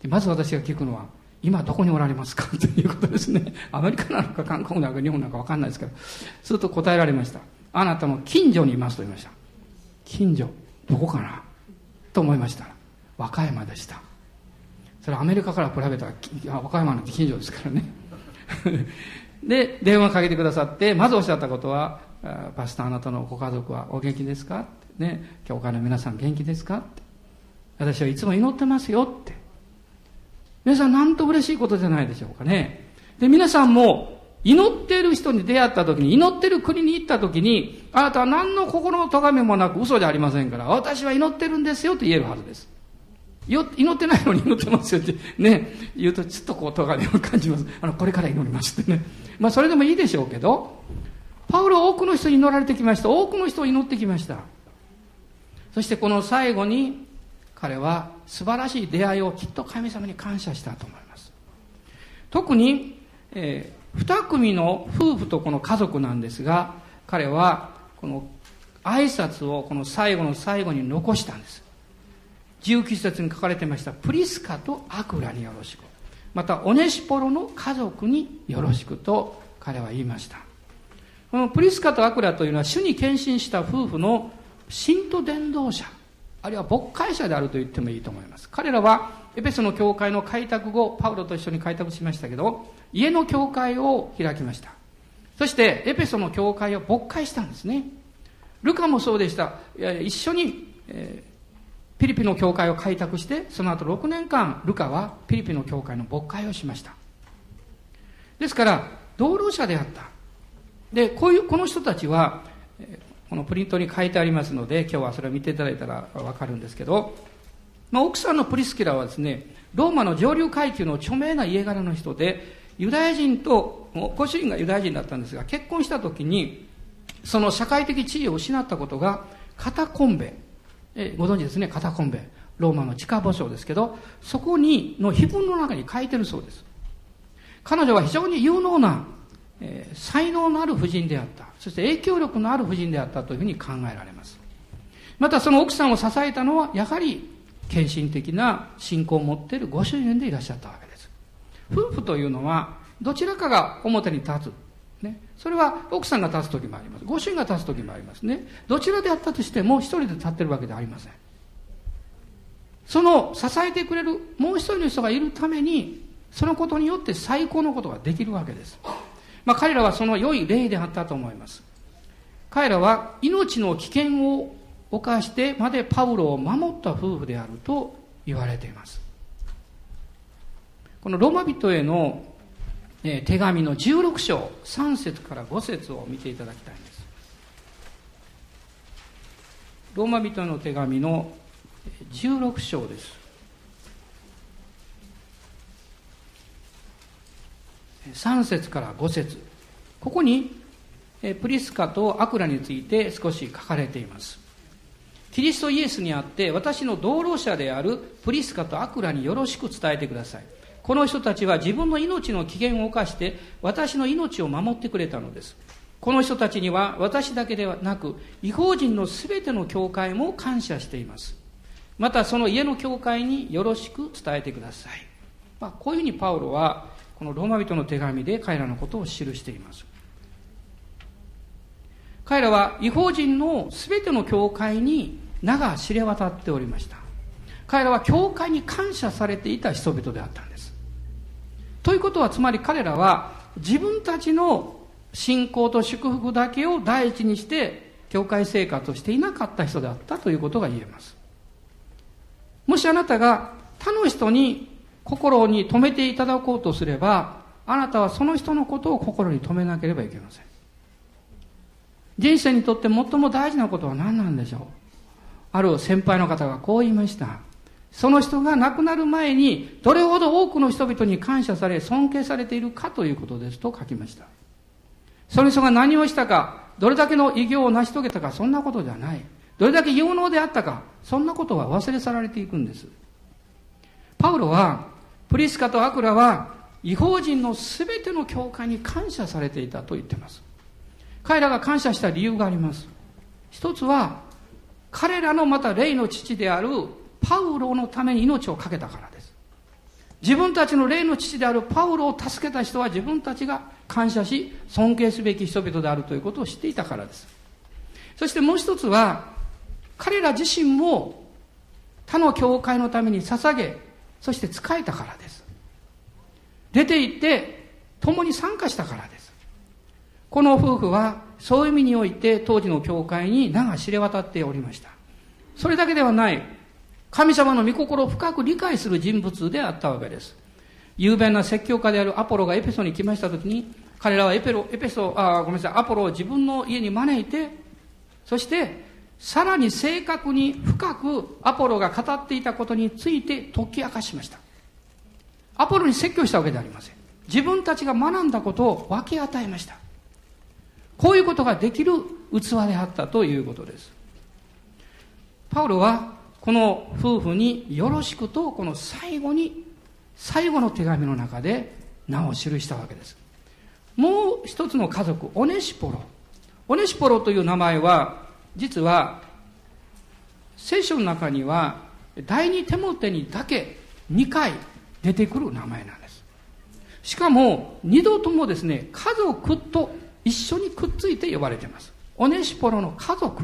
[0.09, 1.07] まず私が聞くのは、
[1.43, 2.45] 今どこにおられますか？
[2.59, 3.53] ということですね。
[3.73, 5.91] アメリカなのか韓国なのか日本なのかわかんないですけど、
[6.45, 7.41] すると答えられました。
[7.73, 9.33] あなたの近所にいますと言いました。
[10.05, 10.49] 近所、
[10.89, 11.43] どこかな？
[12.13, 12.69] と思いました。
[13.19, 14.10] 和歌山でした。
[15.11, 16.13] それアメリカから比べたら、
[16.55, 17.85] 和歌山の近所ですからね。
[19.43, 21.99] で、電話かけてくださって、まずおっしゃったことは、
[22.55, 24.61] パスタあなたのご家族はお元気ですか？
[24.61, 24.65] っ
[24.99, 26.77] てね、教会の皆さん元気ですか？
[26.79, 27.03] って。
[27.79, 29.35] 私はいつも祈ってますよって。
[30.65, 32.89] 皆さんなんと嬉しいことじゃないでしょうかね？
[33.19, 42.69] で、皆さんも祈ってる人に出会った時に、祈ってる国に行った時に、あなたは何の心の咎めもなく嘘じゃありませんから、私は祈ってるんですよと言えるはずです。
[43.51, 47.67] 祈ってないのに祈ってますよってね、言うとちょっとこう咎めを感じます。
[47.81, 49.05] あの、これから祈りますってね。
[49.41, 50.83] まあそれでもいいでしょうけど、
[51.49, 53.11] パウロは多くの人に祈られてきました。
[53.11, 54.39] 多くの人を祈ってきました。
[55.75, 57.07] そしてこの最後に
[57.55, 61.33] 彼は素晴らしい出会いをきっと神様に感謝したと思います。
[62.31, 63.01] 特に、
[63.33, 66.75] えー、二組の夫婦とこの家族なんですが、
[67.07, 68.29] 彼はこの
[68.85, 71.70] 挨拶をこの最後の最後に残したんです。
[72.63, 75.81] 19節に書かれてました、プリスカとアクラによろしく。
[76.35, 80.39] また、オネシポロの家族によろしくと彼は言いました。
[81.31, 84.33] このプリスカとアクラというのは主に献身した夫婦の
[84.69, 85.85] 信徒伝道者。
[86.43, 88.49] あるいは牧会者であると言ってもいいと思います。
[88.51, 94.73] 彼らはエペソの教会の開拓後、パウロと一緒に開拓しましたけど、家の教会を開きました。
[95.39, 97.85] そして、エペソの教会を牧会したんですね。
[98.63, 99.55] ルカもそうでした。
[100.03, 101.30] 一緒に、えー、
[102.01, 106.95] ピリピの教会を開拓して、その後6年間、ルカはピリピの教会の牧会をしました。
[108.39, 110.09] ですから、道路者であった。
[110.95, 112.43] で、こういう、この人たちは、
[113.29, 117.15] このプリントに書いてありますので、今日はそれを見ていただいたらわかるんですけど、
[117.91, 126.67] まあ、奥さんのプリスキラはですね、ローマの上流階級の著名な家柄の人で、ユダヤ人と、ご主人がユダヤ人だったんですが、結婚した時に、
[127.25, 129.27] その社会的地位を失ったことが、
[129.59, 130.35] カタコンベ、
[131.03, 132.29] えご存知ですね、カタコンベ。
[132.59, 136.65] ローマの地下墓所ですけど、そこに、の碑文の中に書いてるそうです。
[137.65, 139.07] 彼女は非常に有能な
[139.61, 141.47] えー、才能のある婦人であった。
[141.59, 144.39] そして影響力のある婦人であったというふうに考えられます。
[145.19, 147.29] またその奥さんを支えたのは、やはり
[147.69, 151.11] 献身的な信仰を持っているご主人でいらっしゃったわけです。
[151.73, 154.53] 夫婦というのは、どちらかが表に立つ。
[155.03, 155.21] ね。
[155.37, 157.05] それは奥さんが立つ時もあります。
[157.05, 158.47] ご主人が立つ時もありますね。
[158.67, 161.13] どちらであったとしても一人で立ってるわけではありません。
[162.87, 168.79] その支えてくれるもう一人の人がいるために、そのことによって最高のことができるわけです。
[169.45, 171.63] まあ、彼らはその良い例であったと思います。
[172.51, 174.57] 彼らは命の危険を
[174.91, 179.01] 犯してまでパウロを守った夫婦であると言われています。
[181.01, 182.23] このローマ人への
[183.03, 187.07] 手紙の16章3節から5節を見ていただきたいんです。
[189.95, 191.33] ローマ人の手紙の
[192.13, 193.21] 16章です。
[198.15, 199.39] 3節から5節
[200.01, 200.59] ここに
[201.43, 204.39] プリスカとアクラについて少し書かれています
[205.33, 210.45] キリストイエスにあって私の道路者であるプリスカとアクラによろしく伝えてください
[210.91, 215.57] この人たちは自分の命の危険を冒して私の命を守ってくれたのです。
[216.01, 221.39] この人たちには私だけではなく違法人の全ての教会も感謝しています。
[221.97, 225.07] またその家の教会によろしく伝えてください、
[225.61, 229.87] まあ、こういうふうにパウロはこのローマ人の手紙で彼らのことを記しています。
[232.25, 236.97] 彼らは違法人の全ての教会に名が知れ渡っておりました。
[237.69, 240.70] 彼らは教会に感謝されていた人々であったんです。
[241.83, 244.77] ということはつまり彼らは自分たちの
[245.13, 251.17] 信仰と祝福だけを第一にして教会生活をしていなかった人であったということが言えます
[252.67, 254.69] もしあなたが他の人に
[255.03, 260.45] 心に留めていただこうとすれば、あなたはその人のことを心に留めなければいけません。
[262.19, 264.61] 人生にとって最も大事なことは何なんでしょう？
[265.53, 267.41] ある先輩の方がこう言いました。
[267.93, 274.25] その人が亡くなる前に、どれほど多くの人々に感謝され、尊敬されているかということですと書きました。
[275.29, 279.21] その人が何をしたか、どれだけの偉業を成し遂げたか、そんなことじゃない。
[279.59, 282.87] どれだけ有能であったか、そんなことは忘れ去られていくんです。
[284.17, 284.87] パウロは、
[285.29, 290.43] プリスカとアクラは、違法人のすべての教会に感謝されていたと言っています。
[291.23, 292.89] 彼らが感謝した理由があります。
[293.51, 294.21] 一つは、
[294.91, 296.69] 彼らのまた霊の父である
[297.21, 299.33] パウロのために命を懸けたからです。
[300.23, 307.27] 自分たちの霊の父であるパウロを助けた人は自分たちが感謝し、尊敬すべき人々であるということを知っていたからです。
[308.17, 309.33] そしてもう一つは、
[309.97, 311.25] 彼ら自身も
[312.07, 313.79] 他の教会のために捧げ、
[314.21, 315.45] そして仕えたからです。
[316.73, 319.33] 出て行って共に参加したからです。
[320.29, 324.91] この夫婦はそういう意味において当時の教会に名が知れ渡っておりました。
[325.57, 326.43] それだけではない。
[327.11, 330.37] 神様の御心を深く理解する人物であったわけです。
[330.97, 337.51] 雄弁な説教家であるアポロがエペソに来ましたときに、彼らはエペロ、エペソ、あ、ごめんなさい、アポロを自分の家に招いて、
[338.25, 344.39] そして、さらに正確に深くアポロが語っていたことについて解き明かしました。
[345.57, 346.95] アポロに説教したわけではありません。
[347.29, 349.77] 自分たちが学んだことを分け与えました。
[350.97, 351.93] こういうことができる
[352.33, 353.93] 器であったということです。
[355.51, 359.65] パウロはこの夫婦によろしくとこの最後に
[360.17, 361.73] 最後の手紙の中で
[362.09, 363.17] 名を記したわけです。
[363.97, 366.01] もう一つの家族、オネシポロ。
[366.69, 368.27] オネシポロという名前は
[368.57, 369.23] 実は
[370.57, 371.83] 聖書の中には
[372.27, 373.79] 第二手モテにだけ
[374.13, 374.53] 2回
[375.03, 376.23] 出てくる名前なんです。
[377.03, 379.91] しかも二度ともですね、家族と
[380.25, 381.93] 一緒にくっついて呼ばれています。
[382.17, 383.43] オネシポロの家族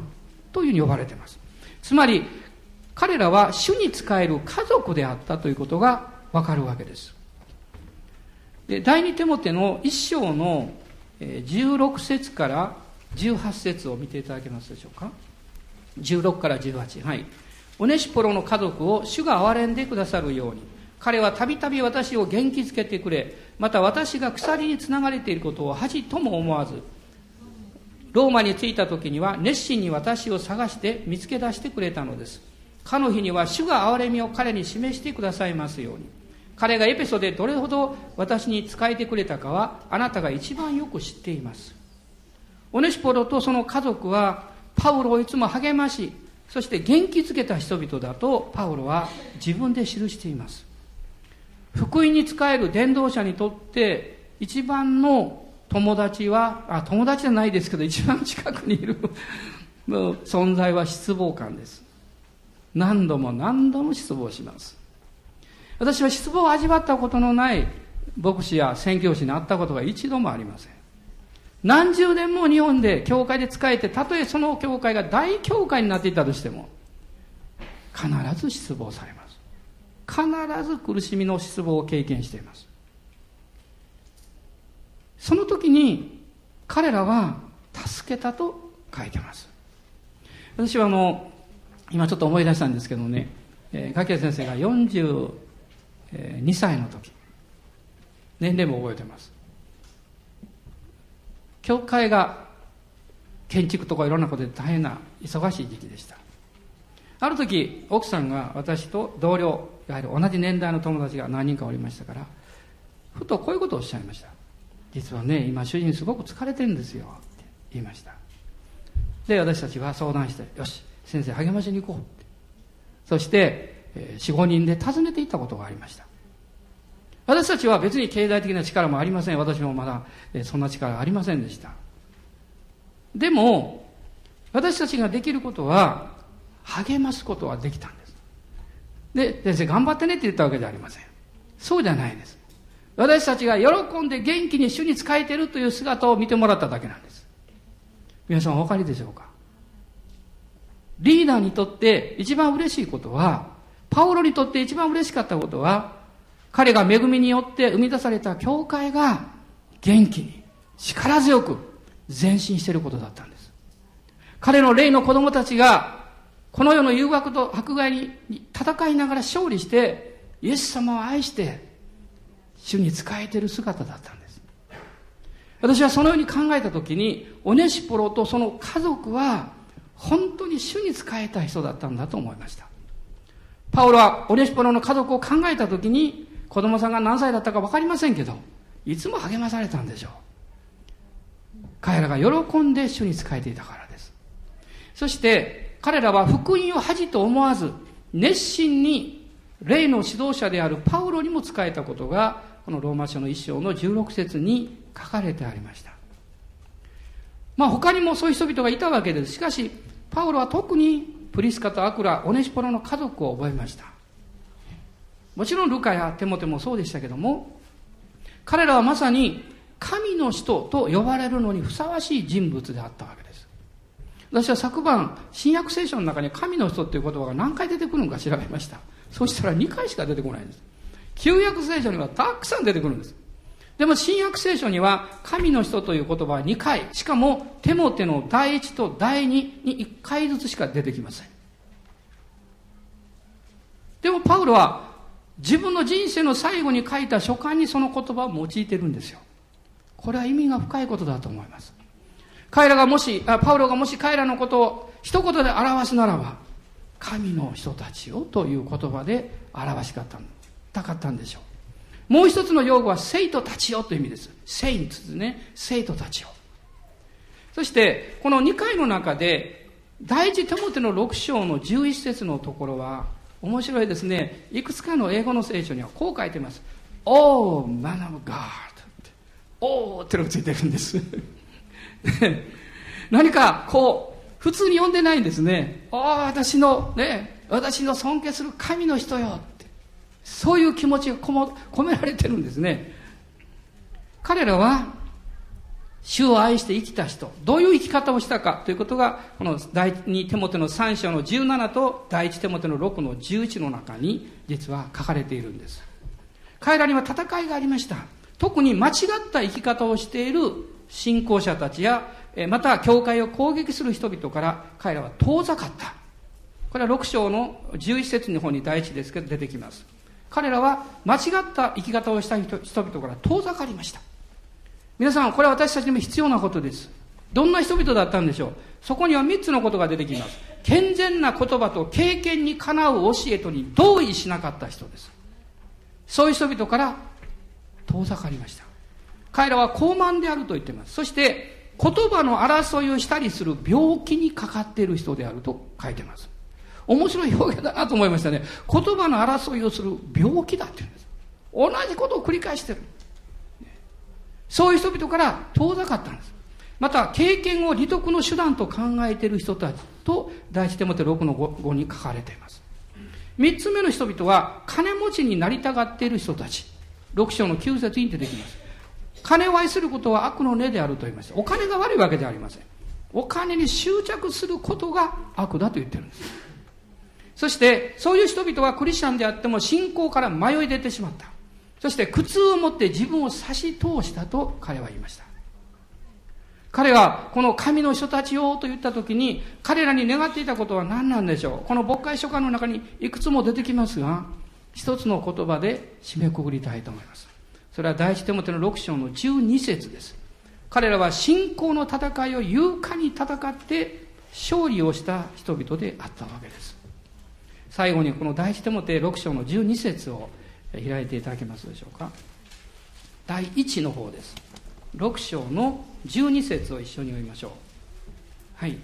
[0.52, 1.38] というふうに呼ばれています。
[1.82, 2.24] つまり、
[2.96, 7.14] 彼らは主に仕える家族であったということがわかるわけです。
[8.66, 10.70] で、第二手モての一章の
[11.20, 12.74] 16節から
[13.16, 15.12] 18節を見ていただけますでしょうか
[16.00, 17.02] ？16から18。
[17.02, 17.26] はい。
[17.78, 20.62] オネシポロの家族を主が憐れんでくださるように。
[20.98, 26.82] 彼はたびたび私を元気づけてくれ、また私が鎖につながれていることを恥とも思わず、
[28.12, 32.55] ローマに着いた時には熱心に私を探して見つけ出してくれたのです。
[32.87, 36.07] かの日には主が憐れみを彼に示してくださいますように。
[36.55, 41.75] 彼がエペソでどれほど私に仕えてくれたかはあなたが一番よく知っています。
[42.72, 46.12] オネシポロとその家族はパウロをいつも励まし、
[46.49, 49.09] そして元気づけた人々だとパウロは
[49.44, 50.64] 自分で記しています。
[51.75, 58.96] 福音に仕える伝道者にとって一番の友達は、あ、友達じゃないですけど、一番近くにいる
[59.88, 61.86] 存在は失望感です。
[62.76, 64.76] 何度も何度も失望します。
[65.78, 67.66] 私は失望を味わったことのない
[68.18, 70.72] 牧師や宣教師に会ったことが一度もありません。
[71.64, 76.68] 何十年も日本で教会で仕えて、たとえその教会が大教会になっていたとしても、
[77.94, 78.08] 必
[78.38, 79.38] ず失望されます。
[80.06, 82.68] 必ず苦しみの失望を経験しています。
[85.18, 86.22] その時に
[86.68, 87.38] 彼らは
[87.74, 89.48] 助けたと書いてます。
[90.58, 91.32] 私はあの、
[91.90, 93.29] 今ちょっと思い出したんですけどね、
[93.72, 95.33] えー、柿谷先生が42
[96.53, 97.12] 歳の時、
[98.40, 99.33] 年齢も覚えてます。
[101.62, 102.46] 教会が
[103.49, 106.16] 建築とかいろんなことで大変な忙しい時期でした。
[107.18, 112.27] ある時、奥さんが私と同僚、やはり同じ年代の友達が何人かおりましたから、
[113.14, 114.29] ふとこういうことをおっしゃいました。
[114.92, 118.12] 実はね、今主人すごく疲れてるんですよ、って言いました。
[119.27, 122.26] で、私たちは相談して、よし、先生励ましに行こうって。
[123.06, 126.06] そして、えー、4、5人で訪ねていったことがありました。
[127.26, 129.38] 私たちは別に経済的な力もありません。
[129.38, 130.02] 私もまだ、
[130.44, 131.70] そんな力ありませんでした。
[133.14, 133.88] でも、
[134.52, 136.14] 私たちができることは、
[136.62, 138.16] 励ますことはできたんです。
[139.14, 141.04] で、先生頑張ってねって言ったわけじゃありません。
[141.58, 142.36] そうじゃないです。
[142.96, 147.26] 私たちが喜んで元気に主に仕えているという姿を見てもらっただけなんです。
[148.28, 149.26] 皆さんお分かりでしょうか？
[151.00, 153.49] リーダーにとって一番嬉しいことは、
[153.90, 155.97] パウロにとって一番嬉しかったことは、
[156.53, 159.26] 彼が恵みによって生み出された教会が
[159.82, 160.42] 元気に
[160.78, 161.59] 力強く
[162.09, 163.53] 前進していることだったんです。
[164.40, 165.97] 彼の霊の子供たちが
[166.57, 168.11] この世の誘惑と迫害に
[168.59, 171.66] 戦いながら勝利して、イエス様を愛して、
[172.57, 174.40] 主に仕えている姿だったんです。
[175.61, 179.53] 私はそのように考えたときに、オネシポロとその家族は、
[179.97, 182.66] 本当に主に仕えた人だったんだと思いました。
[183.72, 188.36] パウロはオネシポロの家族を考えたときに、子供さんが何歳だったか分かりませんけど、
[188.84, 190.11] いつも励まされたんでしょう。
[191.80, 194.12] 彼らが喜んで主に仕えていたからです。
[194.94, 197.72] そして、彼らは福音を恥と思わず、
[198.12, 199.28] 熱心に
[199.62, 205.95] 霊の指導者であるパウロにも仕えたことが、このローマ書の一章の16節に書かれてありました。
[207.57, 209.32] まあ他にもそういう人々がいたわけです。
[209.32, 209.70] しかし、
[210.11, 211.02] パウロは特に
[211.32, 213.84] プリスカとアクラ、オネシポロの家族を覚えました。
[215.34, 217.61] もちろんルカやテモテもそうでしたけども、
[218.44, 219.44] 彼らはまさに
[219.78, 223.46] 神の人と呼ばれるのにふさわしい人物であったわけです。
[224.32, 228.78] 私は昨晩、新約聖書の中に神の人っていう言葉が何回出てくるのか調べました。
[229.11, 230.62] そしたら2回しか出てこないんです。
[231.14, 233.14] 旧約聖書にはたくさん出てくるんです。
[233.79, 241.27] でも新約聖書には神の人という言葉は2回、しかもテモテの第1と第2に1回ずつしか出てきません。
[244.01, 244.87] でもパウロは
[245.39, 249.18] 自分の人生の最後に書いた書簡にその言葉を用いてるんですよ。
[249.97, 251.74] これは意味が深いことだと思います。
[252.51, 256.37] 彼らがもし、パウロがもし彼らのことを一言で表すならば、
[256.99, 260.05] 神の人たちをという言葉で表しかっ
[260.72, 261.43] たかったんでしょう。
[262.09, 264.30] もう一つの用語は生徒たちよという意味です。
[264.44, 265.50] セインツですね。
[265.54, 266.28] 生徒たちよ。
[267.52, 269.68] そして、この2回の中で、
[270.02, 273.07] 第一手モテの6章の11節のところは、
[273.42, 274.46] 面白いですね。
[274.52, 276.62] いくつかの英語の聖書にはこう書いてます。
[277.04, 278.34] Oh, man of God.
[279.61, 281.00] おーってのがついてるんです。
[283.11, 285.88] 何かこう、普通に読んでないんですね。
[285.92, 289.40] ああ、私のね、私の尊敬する神の人よ。
[290.27, 292.93] そういう気持ちが込められてるんですね。
[294.24, 294.89] 彼らは、
[296.03, 305.81] 主を愛して生きた人、どういう生き方をしたかということが、この第二手元の3章の17と第一手元の6の11の中に実は書かれているんです。
[306.59, 307.97] 彼らには戦いがありました。
[308.37, 308.95] 特に間違っ
[309.33, 310.41] た生き方をしている
[310.89, 312.12] 信仰者たちや、
[312.49, 315.95] また教会を攻撃する人々から彼らは遠ざかった。
[316.70, 319.87] これは6章の11節の方に第一ですけど出てきます。
[320.37, 321.20] 彼らは間違っ
[321.55, 324.03] た生き方をした人々から遠ざかりました。
[324.99, 326.91] 皆さん、これは私たちにも必要なことです。
[327.32, 328.53] どんな人々だったんでしょう？
[328.82, 330.39] そこには3つのことが出てきます。
[330.62, 335.11] 健全な言葉と経験にかなう教えとに同意しなかった人です。
[336.07, 336.97] そういう人々から
[337.87, 338.64] 遠ざかりました。
[339.32, 340.93] 彼らは高慢であると言っています。
[340.93, 346.28] そして、言葉の争いをしたりする病気にかかっている人であると書いてます。
[346.87, 348.43] 面白い表現だなと思いましたね。
[348.70, 351.07] 言葉の争いをする病気だって言うんです。
[351.53, 352.82] 同じことを繰り返してる。
[354.49, 356.32] そういう人々から遠ざかったんです。
[356.78, 362.62] また、経験を利得の手段と考えている人たちと、第一手モて6の 5, 5に書かれています。
[363.39, 366.66] 三つ目の人々は、金持ちになりたがっている人たち。
[367.14, 368.59] 6章の9節に出てきます。
[369.22, 371.34] 金を愛することは悪の根であると言いました。
[371.34, 372.62] お金が悪いわけではありません。
[373.12, 376.45] お金に執着することが悪だと言ってるんです。
[377.37, 381.30] そして、そういう人々はクリスチャンであっても信仰から迷い出てしまった。
[381.80, 385.24] そして苦痛を持って自分を差し通したと彼は言いました。
[386.72, 394.26] 彼はこの神の人たちよと言った時に彼らに願っていたことは何なんでしょうこの牧会書簡の中にいくつも出てきますが
[394.74, 397.28] 一つの言葉で締めくくりたいと思います。
[397.72, 400.16] それは第一手元の6章の12節です。
[400.68, 406.76] 彼らは信仰の戦いを勇敢に戦って勝利をした人々であったわけです。
[407.77, 410.31] 最後にこの第一手元6章の12節を
[410.72, 412.11] 開いていただけますでしょうか。
[413.27, 414.35] 第1の方です。
[414.97, 417.51] 6章の12節を一緒に読みましょう。
[418.55, 418.79] はい。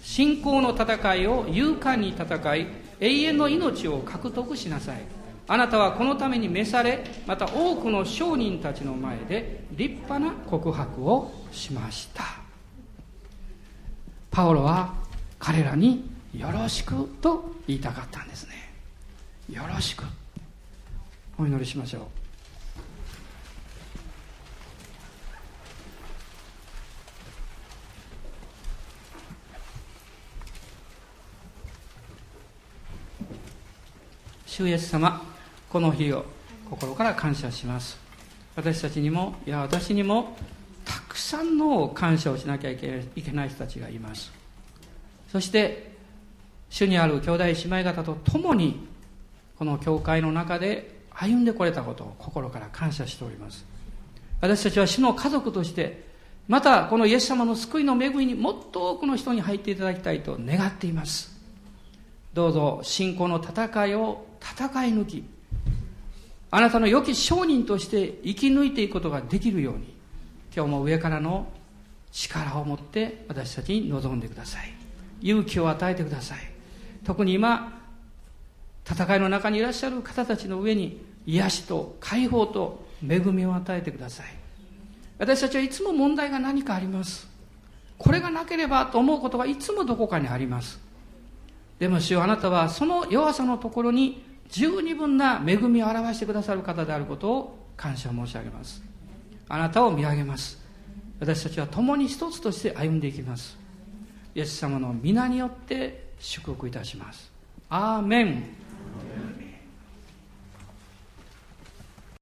[0.00, 2.68] 信仰の戦いを勇敢に戦い、
[3.00, 5.02] 永遠の命を獲得しなさい。
[5.46, 12.24] あなたはこのために召されまた多くの商人たちの前で立派な告白をしました
[14.30, 14.92] パオロは
[15.38, 18.72] 彼らによろしくと言いたかったんですね。
[19.52, 20.04] よろしく。
[21.36, 22.02] お祈りしましょう。
[34.46, 35.20] 主イエス様
[35.68, 36.24] この日を
[36.70, 37.98] 心から感謝します。
[38.54, 40.36] 私たちにもいや私にも
[40.84, 44.30] たくさんの感謝をしなきゃいけない人たちがいます。
[45.32, 45.87] そして
[46.70, 48.86] 主にある兄弟姉妹方と共に
[49.58, 53.64] この教会の中で歩んでこれたことを心から感謝しております。
[54.40, 56.06] 私たちは主の家族として
[56.46, 61.36] またこのイエス様の救いの恵みにもっと多くの人に入っていただきたいと願っています。
[62.32, 65.24] どうぞ信仰の戦いを戦い抜き
[66.50, 69.94] あなたの良き商人として生き抜いていくことができるように、
[70.54, 71.48] 今日も上からの
[72.10, 74.72] 力を持って私たちに臨んでください。
[75.20, 76.38] 勇気を与えてください。
[77.08, 77.72] 特に今
[78.84, 84.26] 戦いの中にいらっしゃる方たちの上に癒しと解放と恵みを与えてください。
[85.16, 87.26] 私たちはいつも問題が何かあります。
[87.96, 90.78] これがなければと思うことがいつもどこかにあります。
[91.78, 98.82] でも主よあなたはその弱さのところに十二分な恵みを表してくださる方であることを感謝申し上げます。
[99.48, 100.62] あなたを見上げます。
[101.20, 103.56] 私たちは共に一つとして歩んでいきます。
[104.34, 107.32] イエス様の皆によって祝福いたします。
[107.68, 108.44] アーメン